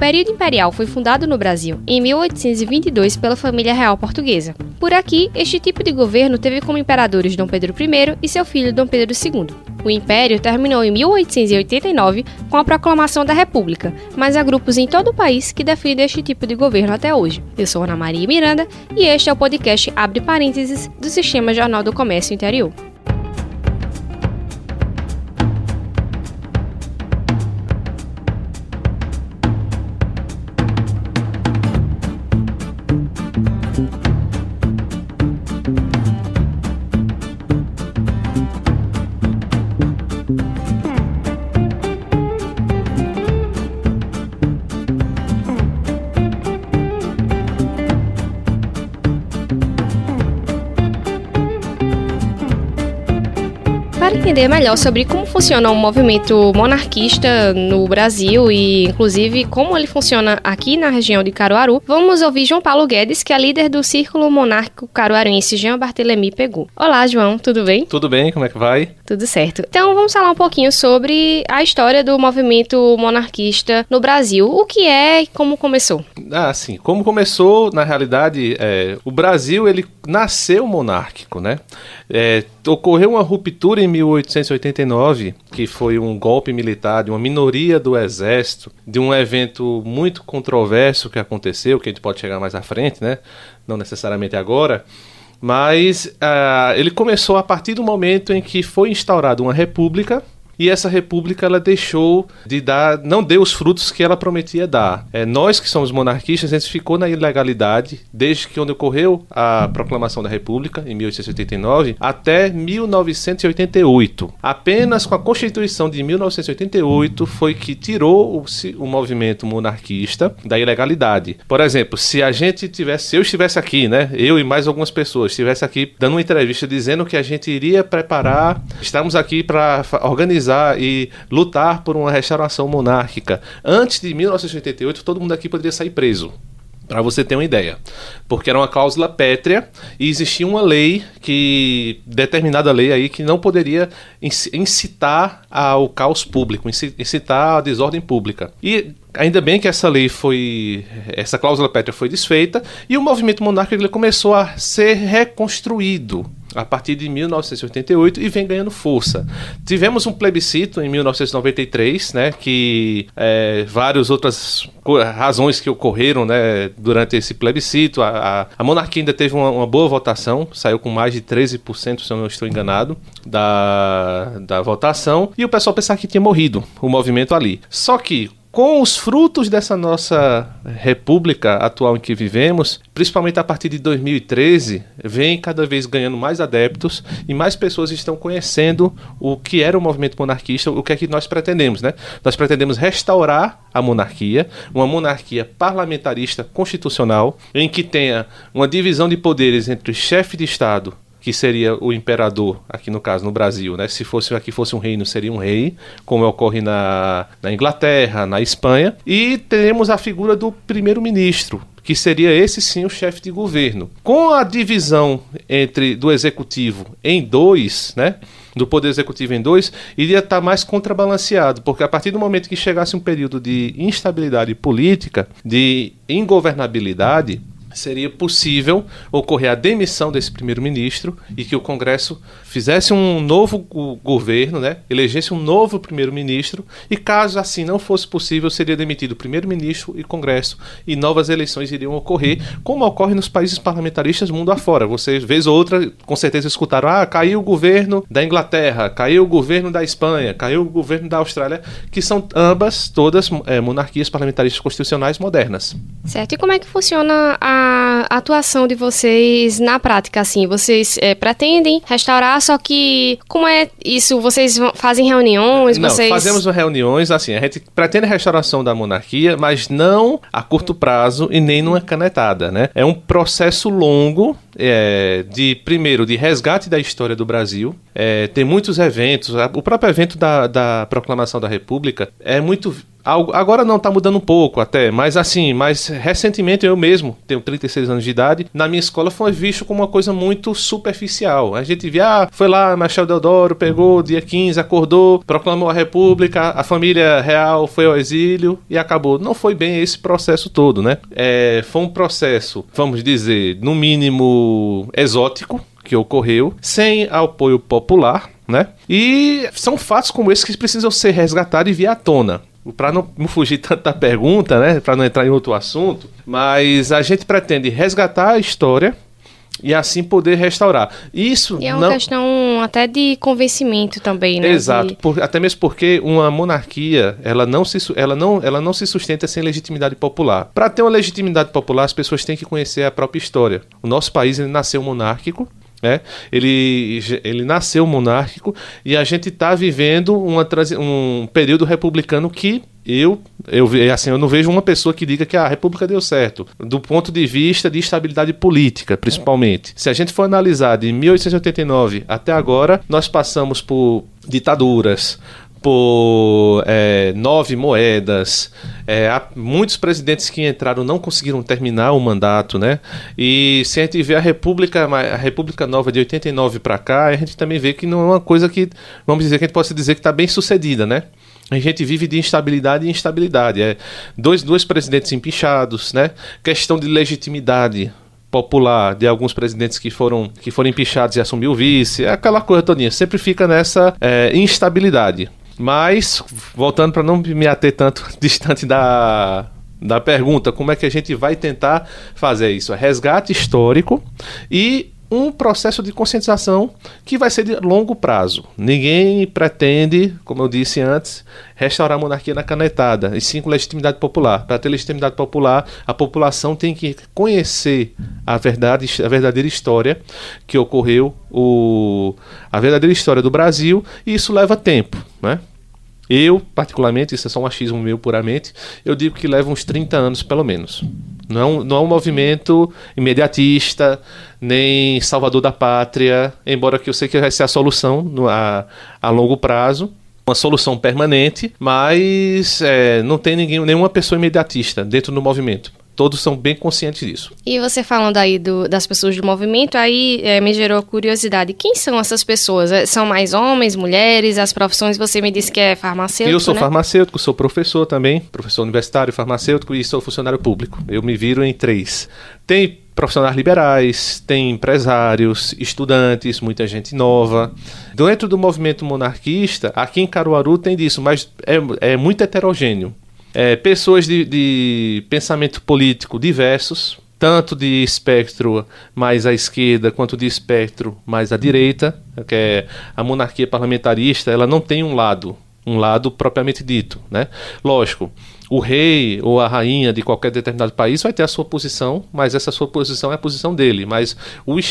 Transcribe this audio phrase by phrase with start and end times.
[0.00, 4.54] período imperial foi fundado no Brasil em 1822 pela família real portuguesa.
[4.80, 8.72] Por aqui, este tipo de governo teve como imperadores Dom Pedro I e seu filho
[8.72, 9.48] Dom Pedro II.
[9.84, 15.08] O império terminou em 1889 com a proclamação da República, mas há grupos em todo
[15.08, 17.42] o país que defendem este tipo de governo até hoje.
[17.58, 21.82] Eu sou Ana Maria Miranda e este é o podcast Abre Parênteses do Sistema Jornal
[21.82, 22.72] do Comércio Interior.
[54.30, 60.38] Entender melhor sobre como funciona o movimento monarquista no Brasil e, inclusive, como ele funciona
[60.44, 64.30] aqui na região de Caruaru, vamos ouvir João Paulo Guedes, que é líder do Círculo
[64.30, 66.68] Monárquico Caruaruense Jean Barthelemy Pegu.
[66.76, 67.84] Olá, João, tudo bem?
[67.84, 68.90] Tudo bem, como é que vai?
[69.04, 69.64] Tudo certo.
[69.68, 74.48] Então, vamos falar um pouquinho sobre a história do movimento monarquista no Brasil.
[74.48, 76.04] O que é e como começou?
[76.30, 76.76] Ah, sim.
[76.76, 81.58] Como começou, na realidade, é, o Brasil, ele nasceu monárquico, né?
[82.08, 83.88] É, ocorreu uma ruptura em
[84.28, 90.22] 1889, que foi um golpe militar de uma minoria do exército, de um evento muito
[90.22, 93.18] controverso que aconteceu, que a gente pode chegar mais à frente, né?
[93.66, 94.84] Não necessariamente agora.
[95.40, 100.22] Mas uh, ele começou a partir do momento em que foi instaurada uma república
[100.60, 105.06] e essa república ela deixou de dar, não deu os frutos que ela prometia dar.
[105.10, 109.70] É, nós que somos monarquistas, a gente ficou na ilegalidade desde que onde ocorreu a
[109.72, 114.34] proclamação da república em 1889 até 1988.
[114.42, 118.44] Apenas com a Constituição de 1988 foi que tirou o,
[118.76, 121.38] o movimento monarquista da ilegalidade.
[121.48, 124.90] Por exemplo, se a gente tivesse, se eu estivesse aqui, né, eu e mais algumas
[124.90, 129.82] pessoas estivesse aqui dando uma entrevista dizendo que a gente iria preparar, estamos aqui para
[130.02, 133.40] organizar e lutar por uma restauração monárquica.
[133.64, 136.32] Antes de 1988, todo mundo aqui poderia sair preso.
[136.90, 137.78] Para você ter uma ideia.
[138.26, 142.00] Porque era uma cláusula pétrea e existia uma lei que.
[142.04, 143.88] determinada lei aí que não poderia
[144.20, 148.52] incitar ao caos público, incitar à desordem pública.
[148.60, 150.84] E ainda bem que essa lei foi.
[151.12, 156.64] essa cláusula pétrea foi desfeita e o movimento monárquico ele começou a ser reconstruído a
[156.64, 159.26] partir de 1988 e vem ganhando força.
[159.64, 164.68] Tivemos um plebiscito em 1993, né, que é, várias outras
[165.14, 168.02] razões que ocorreram né, durante esse plebiscito.
[168.02, 172.00] A, a, a monarquia ainda teve uma, uma, boa votação, saiu com mais de 13%,
[172.00, 172.96] se eu não estou enganado,
[173.26, 177.60] da, da votação, e o pessoal pensava que tinha morrido o movimento ali.
[177.68, 183.68] Só que com os frutos dessa nossa república atual em que vivemos, principalmente a partir
[183.68, 189.62] de 2013, vem cada vez ganhando mais adeptos e mais pessoas estão conhecendo o que
[189.62, 191.94] era o movimento monarquista, o que é que nós pretendemos, né?
[192.24, 199.16] Nós pretendemos restaurar a monarquia, uma monarquia parlamentarista constitucional, em que tenha uma divisão de
[199.16, 203.76] poderes entre o chefe de Estado que seria o imperador, aqui no caso no Brasil,
[203.76, 203.86] né?
[203.88, 208.40] Se fosse aqui fosse um reino, seria um rei, como ocorre na, na Inglaterra, na
[208.40, 208.96] Espanha.
[209.06, 213.90] E teremos a figura do primeiro-ministro, que seria esse sim o chefe de governo.
[214.02, 218.16] Com a divisão entre do executivo em dois, né?
[218.54, 222.56] Do poder executivo em dois, iria estar mais contrabalanceado, porque a partir do momento que
[222.56, 227.40] chegasse um período de instabilidade política, de ingovernabilidade,
[227.80, 233.58] seria possível ocorrer a demissão desse primeiro-ministro e que o Congresso fizesse um novo
[234.02, 239.94] governo, né, elegesse um novo primeiro-ministro e caso assim não fosse possível, seria demitido primeiro-ministro
[239.96, 244.84] e Congresso e novas eleições iriam ocorrer, como ocorre nos países parlamentaristas mundo afora.
[244.84, 249.28] Vocês, vez ou outra, com certeza escutaram, ah, caiu o governo da Inglaterra, caiu o
[249.28, 251.62] governo da Espanha, caiu o governo da Austrália,
[251.92, 255.76] que são ambas todas é, monarquias parlamentaristas constitucionais modernas.
[256.04, 256.32] Certo.
[256.32, 257.60] E como é que funciona a
[258.10, 260.46] a atuação de vocês na prática, assim?
[260.46, 264.20] Vocês é, pretendem restaurar, só que como é isso?
[264.20, 265.78] Vocês fazem reuniões?
[265.78, 266.08] Não, vocês...
[266.08, 271.28] fazemos reuniões, assim, a gente pretende a restauração da monarquia, mas não a curto prazo
[271.30, 272.68] e nem numa canetada, né?
[272.74, 277.74] É um processo longo é, de, primeiro, de resgate da história do Brasil.
[277.94, 282.74] É, tem muitos eventos, o próprio evento da, da proclamação da República é muito
[283.04, 287.88] Agora não, está mudando um pouco até, mas assim, mas recentemente eu mesmo, tenho 36
[287.88, 291.54] anos de idade, na minha escola foi visto como uma coisa muito superficial.
[291.54, 296.50] A gente via, ah, foi lá, Machado Deodoro, pegou dia 15, acordou, proclamou a república,
[296.50, 299.18] a família real foi ao exílio e acabou.
[299.18, 300.98] Não foi bem esse processo todo, né?
[301.10, 304.49] É, foi um processo, vamos dizer, no mínimo
[304.96, 308.68] exótico, que ocorreu, sem apoio popular, né?
[308.88, 312.42] E são fatos como esses que precisam ser resgatados e vir à tona
[312.76, 316.92] para não, não, fugir tanto da pergunta, né, para não entrar em outro assunto, mas
[316.92, 318.94] a gente pretende resgatar a história
[319.62, 320.90] e assim poder restaurar.
[321.12, 321.92] Isso e é uma não...
[321.92, 324.48] questão até de convencimento também, né?
[324.48, 324.96] Exato, de...
[324.96, 329.26] por, até mesmo porque uma monarquia ela não se, ela não, ela não se sustenta
[329.26, 330.50] sem legitimidade popular.
[330.54, 333.62] Para ter uma legitimidade popular, as pessoas têm que conhecer a própria história.
[333.82, 335.48] O nosso país ele nasceu monárquico,
[335.82, 336.00] é,
[336.30, 338.54] ele, ele nasceu monárquico
[338.84, 340.46] e a gente está vivendo uma,
[340.78, 345.36] um período republicano que eu, eu, assim, eu não vejo uma pessoa que diga que
[345.36, 349.72] a República deu certo, do ponto de vista de estabilidade política, principalmente.
[349.76, 355.18] Se a gente for analisar de 1889 até agora, nós passamos por ditaduras,
[355.62, 358.50] por é, nove moedas.
[358.86, 362.80] É, muitos presidentes que entraram não conseguiram terminar o mandato, né?
[363.16, 367.16] E se a gente vê a República, a República Nova de 89 para cá, a
[367.16, 368.68] gente também vê que não é uma coisa que,
[369.06, 371.04] vamos dizer, que a gente possa dizer que está bem sucedida, né?
[371.50, 373.60] A gente vive de instabilidade e instabilidade.
[373.60, 373.76] É
[374.16, 376.10] dois, dois presidentes empichados, né?
[376.42, 377.92] Questão de legitimidade
[378.30, 382.40] popular de alguns presidentes que foram, que foram empichados e assumiu o vice, é aquela
[382.40, 382.90] coisa todinha.
[382.90, 385.28] Sempre fica nessa é, instabilidade.
[385.60, 386.22] Mas,
[386.54, 389.44] voltando para não me ater tanto distante da,
[389.80, 392.72] da pergunta, como é que a gente vai tentar fazer isso?
[392.72, 394.02] É resgate histórico
[394.50, 396.70] e um processo de conscientização
[397.04, 398.44] que vai ser de longo prazo.
[398.56, 403.98] Ninguém pretende, como eu disse antes, restaurar a monarquia na canetada, e sim com legitimidade
[403.98, 404.46] popular.
[404.46, 410.00] Para ter legitimidade popular, a população tem que conhecer a verdade, a verdadeira história
[410.46, 412.14] que ocorreu, o,
[412.50, 415.40] a verdadeira história do Brasil, e isso leva tempo, né?
[416.12, 418.52] Eu, particularmente, isso é só um achismo meu puramente,
[418.84, 420.82] eu digo que leva uns 30 anos pelo menos.
[421.28, 424.00] Não é não é um movimento imediatista,
[424.40, 428.66] nem salvador da pátria, embora que eu sei que vai ser a solução no, a,
[429.00, 429.92] a longo prazo
[430.26, 436.20] uma solução permanente, mas é, não tem ninguém, nenhuma pessoa imediatista dentro do movimento todos
[436.20, 437.32] são bem conscientes disso.
[437.44, 441.52] E você falando aí do, das pessoas do movimento, aí é, me gerou curiosidade.
[441.52, 442.72] Quem são essas pessoas?
[442.72, 444.38] É, são mais homens, mulheres?
[444.38, 446.60] As profissões, você me disse que é farmacêutico, Eu sou né?
[446.60, 450.78] farmacêutico, sou professor também, professor universitário, farmacêutico e sou funcionário público.
[450.88, 452.08] Eu me viro em três.
[452.46, 457.52] Tem profissionais liberais, tem empresários, estudantes, muita gente nova.
[457.94, 462.94] Dentro do movimento monarquista, aqui em Caruaru tem disso, mas é, é muito heterogêneo
[463.34, 470.26] é, pessoas de, de pensamento político diversos, tanto de espectro mais à esquerda quanto de
[470.26, 471.96] espectro mais à direita,
[472.26, 472.66] que é
[472.96, 475.36] a monarquia parlamentarista, ela não tem um lado,
[475.66, 477.28] um lado propriamente dito, né?
[477.62, 478.10] Lógico,
[478.50, 482.34] o rei ou a rainha de qualquer determinado país vai ter a sua posição, mas
[482.34, 483.86] essa sua posição é a posição dele.
[483.86, 484.16] Mas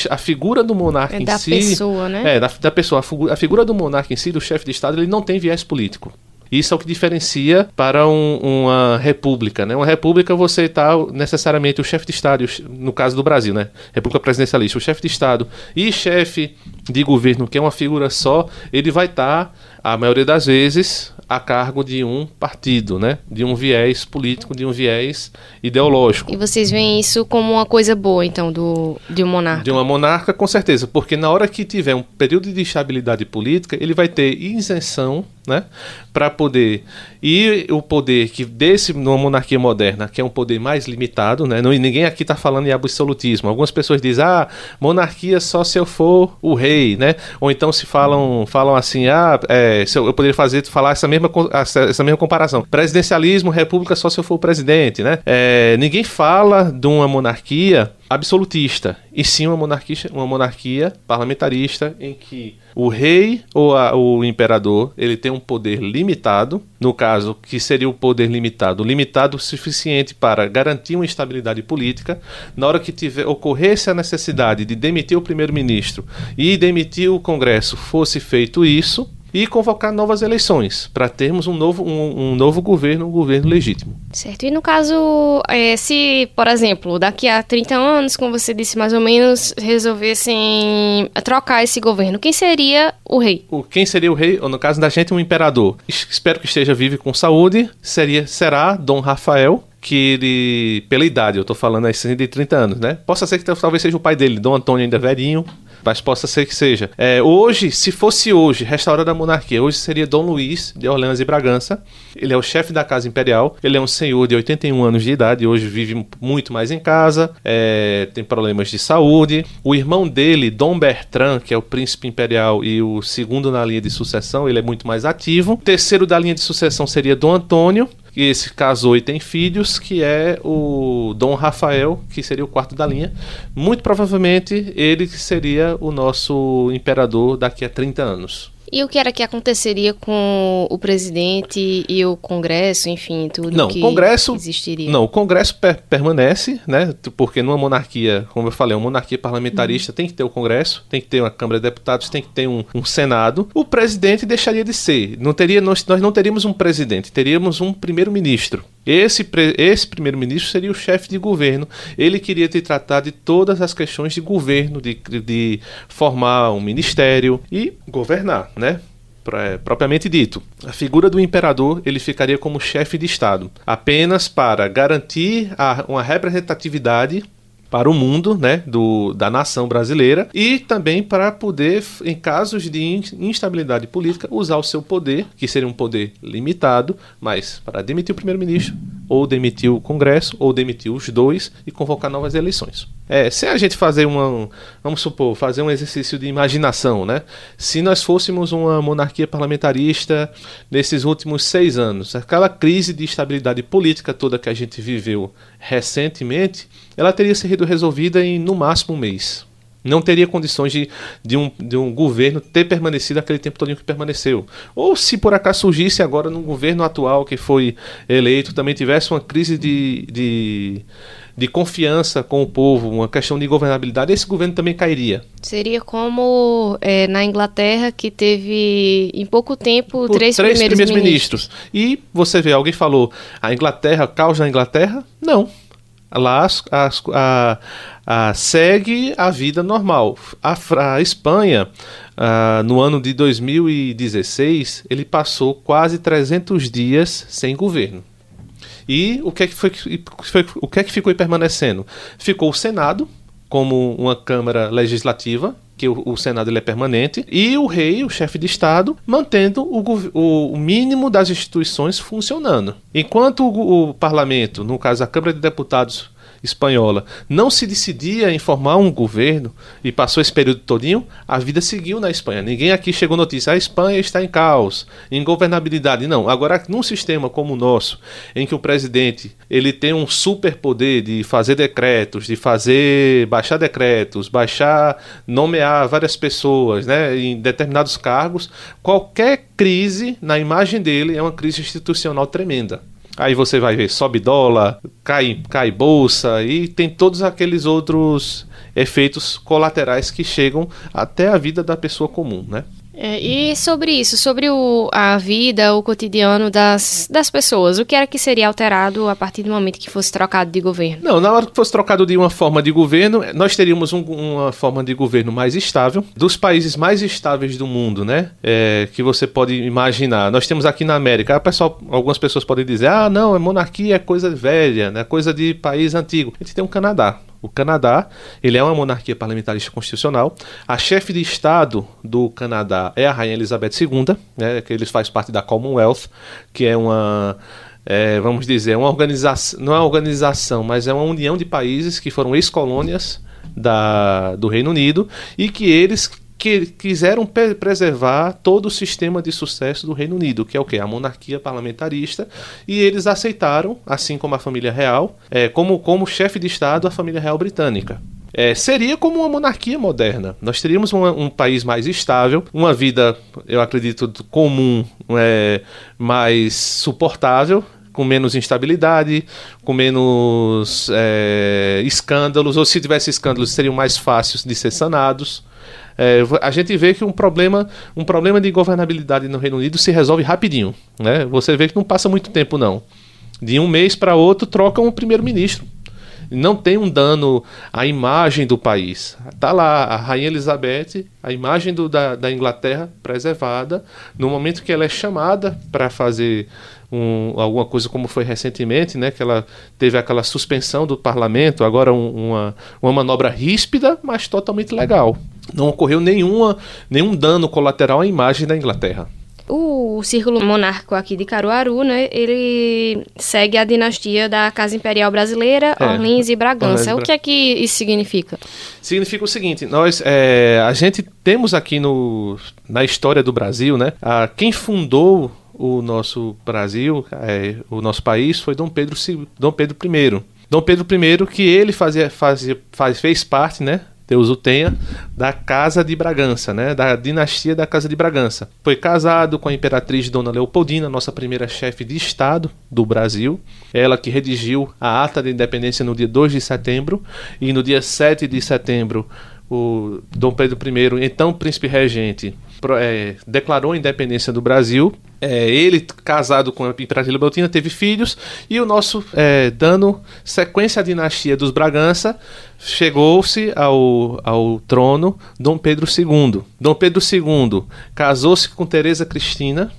[0.10, 1.52] a figura do monarca é em da si.
[1.52, 2.36] Pessoa, né?
[2.36, 3.00] É, da, da pessoa.
[3.00, 5.64] A, a, figura do monarca em si, do chefe de Estado, ele não tem viés
[5.64, 6.12] político.
[6.52, 9.66] Isso é o que diferencia para um, uma república.
[9.66, 9.76] Né?
[9.76, 13.70] Uma república você está necessariamente o chefe de Estado, no caso do Brasil, né?
[13.94, 16.56] República presidencialista, o chefe de Estado e chefe
[16.90, 19.52] de governo, que é uma figura só, ele vai estar, tá,
[19.84, 23.20] a maioria das vezes, a cargo de um partido, né?
[23.30, 25.32] De um viés político, de um viés
[25.62, 26.34] ideológico.
[26.34, 29.64] E vocês veem isso como uma coisa boa, então, do, de um monarca?
[29.64, 33.78] De uma monarca, com certeza, porque na hora que tiver um período de estabilidade política,
[33.80, 35.66] ele vai ter isenção né?
[36.14, 36.84] Para poder
[37.22, 41.62] e o poder que desse numa monarquia moderna, que é um poder mais limitado, né?
[41.62, 43.50] Não, ninguém aqui está falando em absolutismo.
[43.50, 44.48] Algumas pessoas dizem: "Ah,
[44.80, 47.16] monarquia só se eu for o rei", né?
[47.42, 51.30] Ou então se falam falam assim: "Ah, é, eu, eu poderia fazer falar essa mesma
[51.52, 52.62] essa, essa, mesma comparação.
[52.70, 55.20] Presidencialismo, república só se eu for o presidente, né?
[55.26, 62.14] É, ninguém fala de uma monarquia absolutista, e sim uma monarquia, uma monarquia parlamentarista em
[62.14, 67.60] que o rei ou a, o imperador ele tem um poder limitado, no caso que
[67.60, 72.20] seria o poder limitado, limitado o suficiente para garantir uma estabilidade política.
[72.56, 76.06] Na hora que tiver ocorresse a necessidade de demitir o primeiro-ministro
[76.38, 81.84] e demitir o Congresso, fosse feito isso, e convocar novas eleições para termos um novo,
[81.84, 83.96] um, um, novo governo, um governo legítimo.
[84.12, 84.44] Certo.
[84.46, 88.94] E no caso, é, se, por exemplo, daqui a 30 anos, como você disse mais
[88.94, 93.46] ou menos, resolvessem trocar esse governo, quem seria o rei?
[93.50, 94.40] O, quem seria o rei?
[94.42, 95.78] Ou no caso da gente, um imperador.
[95.88, 97.70] Espero que esteja vivo com saúde.
[97.82, 102.80] Seria, será Dom Rafael, que ele, pela idade, eu tô falando aí de 30 anos,
[102.80, 102.98] né?
[103.06, 105.46] Possa ser que talvez seja o pai dele, Dom Antônio ainda velhinho,
[105.84, 106.90] mas possa ser que seja.
[106.98, 111.26] É, hoje, se fosse hoje, restaurada da monarquia, hoje seria Dom Luís de Orleans e
[111.26, 111.82] Bragança.
[112.16, 113.56] Ele é o chefe da Casa Imperial.
[113.64, 115.48] Ele é um senhor de 81 anos de idade.
[115.48, 117.32] Hoje vive muito mais em casa.
[117.44, 119.46] É, tem problemas de saúde.
[119.64, 123.82] O irmão dele, Dom Bertrand, que é o príncipe imperial e o segundo na linha
[123.82, 125.54] de sucessão, ele é muito mais ativo.
[125.54, 129.80] O terceiro da linha de sucessão seria Dom Antônio que esse casou e tem filhos,
[129.80, 133.14] que é o Dom Rafael, que seria o quarto da linha.
[133.56, 138.52] Muito provavelmente ele seria o nosso imperador daqui a 30 anos.
[138.72, 143.68] E o que era que aconteceria com o presidente e o Congresso, enfim, tudo não,
[143.68, 144.90] que Congresso, existiria?
[144.90, 146.94] Não, o Congresso per permanece, né?
[147.16, 149.96] Porque numa monarquia, como eu falei, uma monarquia parlamentarista uhum.
[149.96, 152.48] tem que ter o Congresso, tem que ter uma Câmara de Deputados, tem que ter
[152.48, 153.50] um, um Senado.
[153.54, 155.18] O presidente deixaria de ser.
[155.20, 158.64] Não teria, nós, nós não teríamos um presidente, teríamos um primeiro-ministro.
[158.92, 161.68] Esse, esse primeiro-ministro seria o chefe de governo.
[161.96, 167.40] Ele queria te tratar de todas as questões de governo, de, de formar um ministério
[167.52, 168.80] e governar, né?
[169.64, 170.42] propriamente dito.
[170.66, 176.02] A figura do imperador ele ficaria como chefe de Estado, apenas para garantir a, uma
[176.02, 177.24] representatividade
[177.70, 183.02] para o mundo, né, do, da nação brasileira e também para poder, em casos de
[183.20, 188.16] instabilidade política, usar o seu poder, que seria um poder limitado, mas para demitir o
[188.16, 188.76] primeiro-ministro,
[189.10, 192.88] ou demitir o Congresso, ou demitir os dois e convocar novas eleições.
[193.10, 194.48] É, se a gente fazer uma,
[194.84, 197.24] vamos supor, fazer um exercício de imaginação, né?
[197.58, 200.32] Se nós fôssemos uma monarquia parlamentarista
[200.70, 206.70] nesses últimos seis anos, aquela crise de estabilidade política toda que a gente viveu recentemente,
[206.96, 209.49] ela teria sido resolvida em no máximo um mês.
[209.84, 210.90] Não teria condições de,
[211.24, 214.46] de, um, de um governo ter permanecido aquele tempo todo que permaneceu.
[214.76, 217.76] Ou se por acaso surgisse agora num governo atual que foi
[218.08, 220.82] eleito, também tivesse uma crise de, de,
[221.38, 225.24] de confiança com o povo, uma questão de governabilidade, esse governo também cairia.
[225.42, 231.04] Seria como é, na Inglaterra, que teve em pouco tempo por três, três primeiros, primeiros
[231.04, 231.50] ministros.
[231.50, 231.70] ministros.
[231.74, 235.06] E você vê, alguém falou, a Inglaterra, caos na Inglaterra?
[235.22, 235.50] Não.
[236.12, 237.60] Lá as, as, a,
[238.06, 240.18] a, segue a vida normal.
[240.42, 240.58] A,
[240.96, 241.70] a Espanha,
[242.18, 248.04] a, no ano de 2016, ele passou quase 300 dias sem governo.
[248.88, 249.72] E o que é que, foi,
[250.24, 251.86] foi, o que, é que ficou permanecendo?
[252.18, 253.08] Ficou o Senado
[253.48, 258.10] como uma Câmara Legislativa, que o, o, Senado ele é permanente, e o rei, o
[258.10, 262.76] chefe de Estado, mantendo o, o mínimo das instituições funcionando.
[262.94, 266.10] Enquanto o, o parlamento, no caso a Câmara de Deputados,
[266.44, 269.54] espanhola não se decidia em formar um governo
[269.84, 272.42] e passou esse período todinho, a vida seguiu na Espanha.
[272.42, 276.08] Ninguém aqui chegou notícia, a Espanha está em caos, em governabilidade.
[276.08, 278.00] Não, agora num sistema como o nosso,
[278.36, 284.28] em que o presidente ele tem um superpoder de fazer decretos, de fazer baixar decretos,
[284.28, 288.50] baixar, nomear várias pessoas, né, em determinados cargos,
[288.82, 292.82] qualquer crise na imagem dele é uma crise institucional tremenda.
[293.20, 299.38] Aí você vai ver, sobe dólar, cai, cai bolsa e tem todos aqueles outros efeitos
[299.38, 302.64] colaterais que chegam até a vida da pessoa comum, né?
[303.02, 307.96] É, e sobre isso, sobre o, a vida, o cotidiano das, das pessoas, o que
[307.96, 310.98] era que seria alterado a partir do momento que fosse trocado de governo?
[311.02, 314.52] Não, na hora que fosse trocado de uma forma de governo, nós teríamos um, uma
[314.52, 318.32] forma de governo mais estável, dos países mais estáveis do mundo, né?
[318.44, 320.30] É, que você pode imaginar.
[320.30, 324.00] Nós temos aqui na América, pessoal, algumas pessoas podem dizer, ah, não, a monarquia é
[324.00, 325.06] coisa velha, né?
[325.06, 326.34] coisa de país antigo.
[326.38, 327.22] A gente tem um Canadá.
[327.42, 328.10] O Canadá,
[328.44, 330.36] ele é uma monarquia parlamentarista constitucional.
[330.68, 335.10] A chefe de Estado do Canadá é a Rainha Elizabeth II, né, que eles faz
[335.10, 336.08] parte da Commonwealth,
[336.52, 337.38] que é uma
[337.86, 342.00] é, vamos dizer, uma organização, não é uma organização, mas é uma união de países
[342.00, 343.22] que foram ex-colônias
[343.56, 349.86] da, do Reino Unido e que eles que quiseram preservar todo o sistema de sucesso
[349.86, 350.80] do Reino Unido, que é o que?
[350.80, 352.30] A monarquia parlamentarista,
[352.66, 356.92] e eles aceitaram, assim como a família real, é, como, como chefe de Estado, a
[356.92, 358.02] família real britânica.
[358.34, 360.38] É, seria como uma monarquia moderna.
[360.42, 365.62] Nós teríamos um, um, país mais estável, uma vida, eu acredito, comum, é,
[365.98, 369.26] mais suportável, com menos instabilidade,
[369.66, 375.44] com menos é, escândalos, ou se tivesse escândalos, seriam mais fáceis de ser sanados.
[376.02, 379.92] É, a gente vê que um problema, um problema de governabilidade no Reino Unido se
[379.92, 380.74] resolve rapidinho.
[380.98, 381.26] Né?
[381.26, 382.82] Você vê que não passa muito tempo, não.
[383.42, 385.66] De um mês para outro, trocam o primeiro-ministro
[386.32, 389.18] não tem um dano à imagem do país.
[389.34, 393.84] Está lá a Rainha Elizabeth, a imagem do, da, da Inglaterra preservada,
[394.16, 396.48] no momento que ela é chamada para fazer
[396.92, 399.46] um, alguma coisa como foi recentemente, né, que ela
[399.78, 405.18] teve aquela suspensão do parlamento, agora um, uma, uma manobra ríspida, mas totalmente legal.
[405.54, 406.58] Não ocorreu nenhuma,
[406.90, 409.08] nenhum dano colateral à imagem da Inglaterra.
[409.52, 415.76] O círculo monárquico aqui de Caruaru, né, ele segue a dinastia da Casa Imperial Brasileira,
[415.80, 416.92] é, Orleans e Bragança.
[416.92, 418.38] Orleans, o que é que isso significa?
[418.80, 422.38] Significa o seguinte, nós, é, a gente temos aqui no,
[422.70, 428.40] na história do Brasil, né, a, quem fundou o nosso Brasil, é, o nosso país,
[428.40, 428.96] foi Dom Pedro,
[429.40, 430.22] Dom Pedro I.
[430.48, 434.76] Dom Pedro I, que ele fazia, fazia, faz, fez parte, né, Deus o tenha,
[435.16, 438.50] da Casa de Bragança, né, da dinastia da Casa de Bragança.
[438.64, 443.40] Foi casado com a imperatriz Dona Leopoldina, nossa primeira chefe de Estado do Brasil.
[443.72, 447.04] Ela que redigiu a ata de independência no dia 2 de setembro
[447.40, 449.08] e no dia 7 de setembro
[449.50, 452.36] o Dom Pedro I, então príncipe regente,
[452.78, 454.94] é, declarou a independência do Brasil.
[455.22, 458.18] É, ele, casado com a Imperatriz Leopoldina, teve filhos
[458.50, 462.18] e o nosso, é, dando sequência à dinastia dos Bragança,
[462.58, 466.42] chegou-se ao, ao trono Dom Pedro II.
[466.60, 467.64] Dom Pedro II
[467.94, 469.72] casou-se com Teresa Cristina,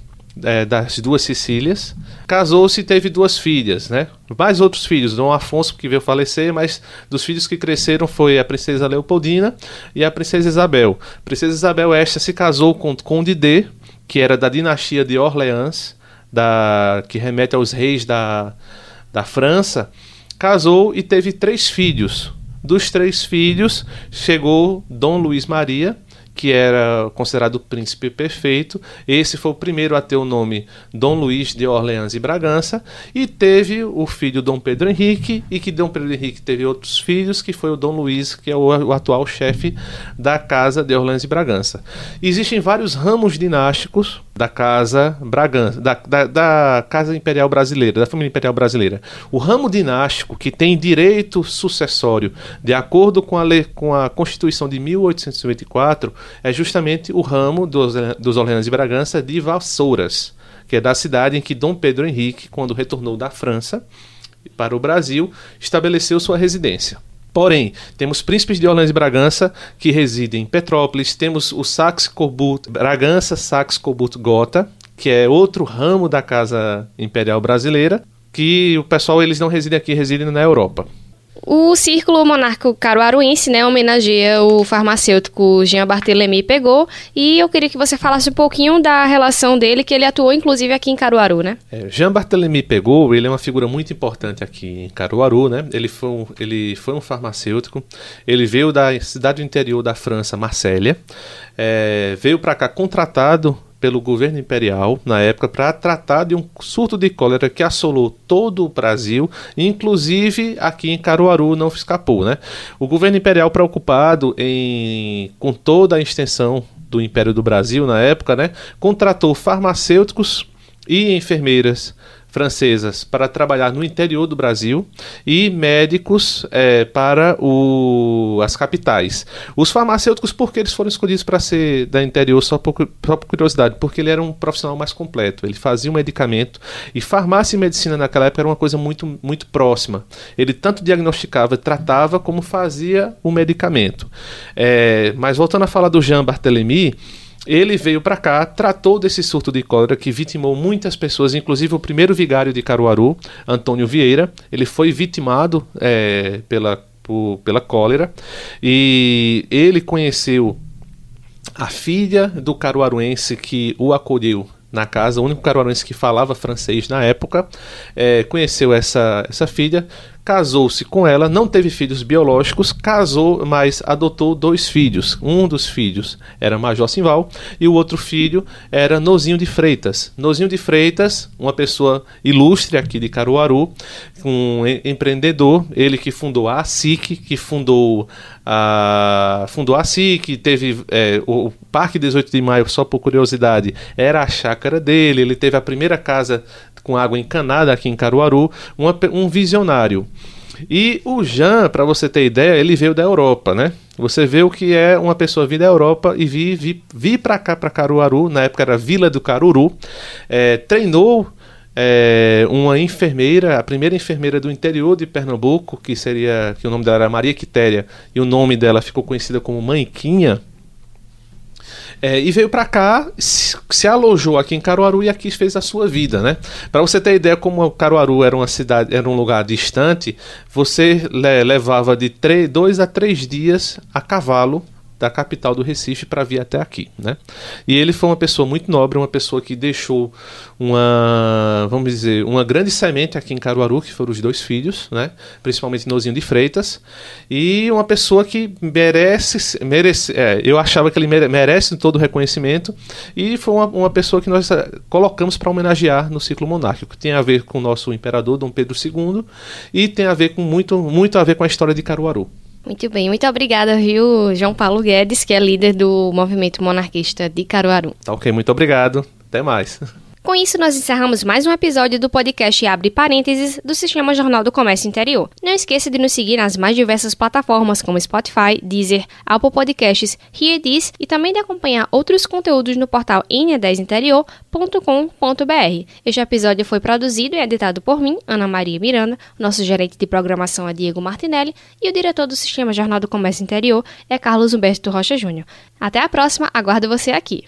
[0.44, 1.94] é, das duas Sicílias.
[2.26, 4.06] Casou-se e teve duas filhas, né?
[4.38, 8.44] Mais outros filhos, Dom Afonso que veio falecer, mas dos filhos que cresceram foi a
[8.44, 9.54] princesa Leopoldina
[9.94, 10.98] e a princesa Isabel.
[11.18, 13.66] A princesa Isabel esta se casou com Conde D,
[14.06, 15.96] que era da dinastia de Orleans,
[16.32, 18.54] da que remete aos reis da,
[19.12, 19.90] da França.
[20.38, 22.32] Casou e teve três filhos.
[22.62, 25.96] Dos três filhos chegou Dom Luiz Maria,
[26.34, 28.80] que era considerado o príncipe perfeito.
[29.06, 32.82] Esse foi o primeiro a ter o nome Dom Luís de Orleans e Bragança.
[33.14, 37.42] E teve o filho Dom Pedro Henrique, e que Dom Pedro Henrique teve outros filhos,
[37.42, 39.74] que foi o Dom Luís, que é o, o atual chefe
[40.18, 41.82] da Casa de Orleans e Bragança.
[42.22, 48.28] Existem vários ramos dinásticos da Casa Bragança, da, da, da, Casa Imperial Brasileira, da família
[48.28, 49.02] Imperial Brasileira.
[49.30, 52.32] O ramo dinástico que tem direito sucessório,
[52.64, 56.10] de acordo com a, lei, com a Constituição de 1854,
[56.42, 60.34] é justamente o ramo dos, dos Orleans de Bragança de Vassouras,
[60.66, 63.86] que é da cidade em que Dom Pedro Henrique, quando retornou da França
[64.56, 65.30] para o Brasil,
[65.60, 66.96] estabeleceu sua residência.
[67.32, 73.36] Porém, temos príncipes de Orleans e Bragança que residem em Petrópolis, temos o Saxe-Coburg Bragança
[73.36, 78.02] Saxe-Coburg-Gotha, que é outro ramo da Casa Imperial Brasileira,
[78.32, 80.86] que o pessoal eles não residem aqui, residem na Europa.
[81.46, 87.78] O Círculo Monarco Caruaruense, né, homenageia o farmacêutico Jean Barthélemy Pegou, e eu queria que
[87.78, 91.58] você falasse um pouquinho da relação dele, que ele atuou inclusive aqui em Caruaru, né?
[91.72, 95.66] É, Jean Barthélemy Pegou, ele é uma figura muito importante aqui em Caruaru, né?
[95.72, 97.82] Ele foi um, ele foi um farmacêutico,
[98.26, 100.96] ele veio da cidade interior da França, Marsella,
[101.56, 106.98] é, veio para cá contratado pelo governo imperial na época para tratar de um surto
[106.98, 112.36] de cólera que assolou todo o Brasil, inclusive aqui em Caruaru não escapou, né?
[112.78, 118.34] O governo imperial preocupado em com toda a extensão do Império do Brasil na época,
[118.34, 120.46] né, contratou farmacêuticos
[120.88, 121.94] e enfermeiras
[122.30, 124.86] francesas para trabalhar no interior do Brasil
[125.26, 129.26] e médicos é, para o, as capitais.
[129.56, 133.26] Os farmacêuticos, por que eles foram escolhidos para ser da interior, só por, só por
[133.26, 133.76] curiosidade?
[133.78, 136.60] Porque ele era um profissional mais completo, ele fazia um medicamento
[136.94, 140.04] e farmácia e medicina naquela época era uma coisa muito, muito próxima.
[140.38, 144.08] Ele tanto diagnosticava, tratava, como fazia o medicamento.
[144.54, 146.94] É, mas voltando a falar do Jean Barthélemy,
[147.46, 151.78] ele veio para cá, tratou desse surto de cólera que vitimou muitas pessoas, inclusive o
[151.78, 153.16] primeiro vigário de Caruaru,
[153.48, 154.32] Antônio Vieira.
[154.52, 158.12] Ele foi vitimado é, pela, por, pela cólera
[158.62, 160.58] e ele conheceu
[161.54, 166.88] a filha do caruaruense que o acolheu na casa, o único caruaruense que falava francês
[166.88, 167.48] na época,
[167.96, 169.86] é, conheceu essa, essa filha,
[170.24, 175.18] casou-se com ela, não teve filhos biológicos, casou, mas adotou dois filhos.
[175.20, 177.28] Um dos filhos era Major Simval
[177.60, 180.12] e o outro filho era Nozinho de Freitas.
[180.16, 183.72] Nozinho de Freitas, uma pessoa ilustre aqui de Caruaru,
[184.24, 188.08] um empreendedor, ele que fundou a ASIC, que fundou
[188.52, 194.24] a, fundou a SIC, teve é, o Parque 18 de Maio, só por curiosidade, era
[194.24, 196.42] a chácara dele, ele teve a primeira casa
[196.82, 200.04] com água encanada aqui em Caruaru, uma, um visionário.
[200.68, 203.72] E o Jean, para você ter ideia, ele veio da Europa, né?
[203.96, 207.38] Você vê o que é uma pessoa vir da Europa e vir, vir, vir para
[207.38, 209.72] cá, para Caruaru, na época era Vila do Caruru,
[210.28, 211.28] é, treinou
[211.74, 216.84] é, uma enfermeira, a primeira enfermeira do interior de Pernambuco, que seria, que o nome
[216.84, 220.40] dela era Maria Quitéria, e o nome dela ficou conhecida como Manquinha,
[222.02, 225.60] é, e veio para cá, se, se, alojou aqui em Caruaru e aqui fez a
[225.60, 226.38] sua vida, né?
[226.72, 230.16] Para você ter ideia como Caruaru era uma cidade, era um lugar distante,
[230.50, 232.10] você le, levava de
[232.50, 234.64] dois a três dias a cavalo
[235.00, 237.16] da capital do Recife para vir até aqui, né?
[237.66, 240.12] E ele foi uma pessoa muito nobre, uma pessoa que deixou
[240.58, 245.12] uma, vamos dizer, uma grande semente aqui em Caruaru, que foram os dois filhos, né?
[245.42, 246.82] Principalmente Nozinho de Freitas,
[247.30, 252.74] e uma pessoa que merece, merece, é, eu achava que ele merece todo o reconhecimento
[253.16, 257.12] e foi uma, uma pessoa que nós eh, colocamos para homenagear no ciclo monárquico, tem
[257.12, 259.24] a ver com o nosso imperador Dom Pedro II
[259.72, 262.30] e tem a ver com muito, muito a ver com a história de Caruaru.
[262.64, 267.44] Muito bem, muito obrigada, viu, João Paulo Guedes, que é líder do movimento monarquista de
[267.44, 267.94] Caruaru.
[268.04, 269.04] Tá ok, muito obrigado.
[269.28, 269.80] Até mais.
[270.22, 274.52] Com isso, nós encerramos mais um episódio do podcast Abre Parênteses do Sistema Jornal do
[274.52, 275.30] Comércio Interior.
[275.42, 280.92] Não esqueça de nos seguir nas mais diversas plataformas como Spotify, Deezer, Apple Podcasts, Hearthis
[281.00, 285.90] e também de acompanhar outros conteúdos no portal n10interior.com.br.
[286.04, 290.68] Este episódio foi produzido e editado por mim, Ana Maria Miranda, nosso gerente de programação
[290.68, 294.90] é Diego Martinelli e o diretor do Sistema Jornal do Comércio Interior é Carlos Humberto
[294.90, 295.46] Rocha Júnior.
[295.80, 297.44] Até a próxima, aguardo você aqui.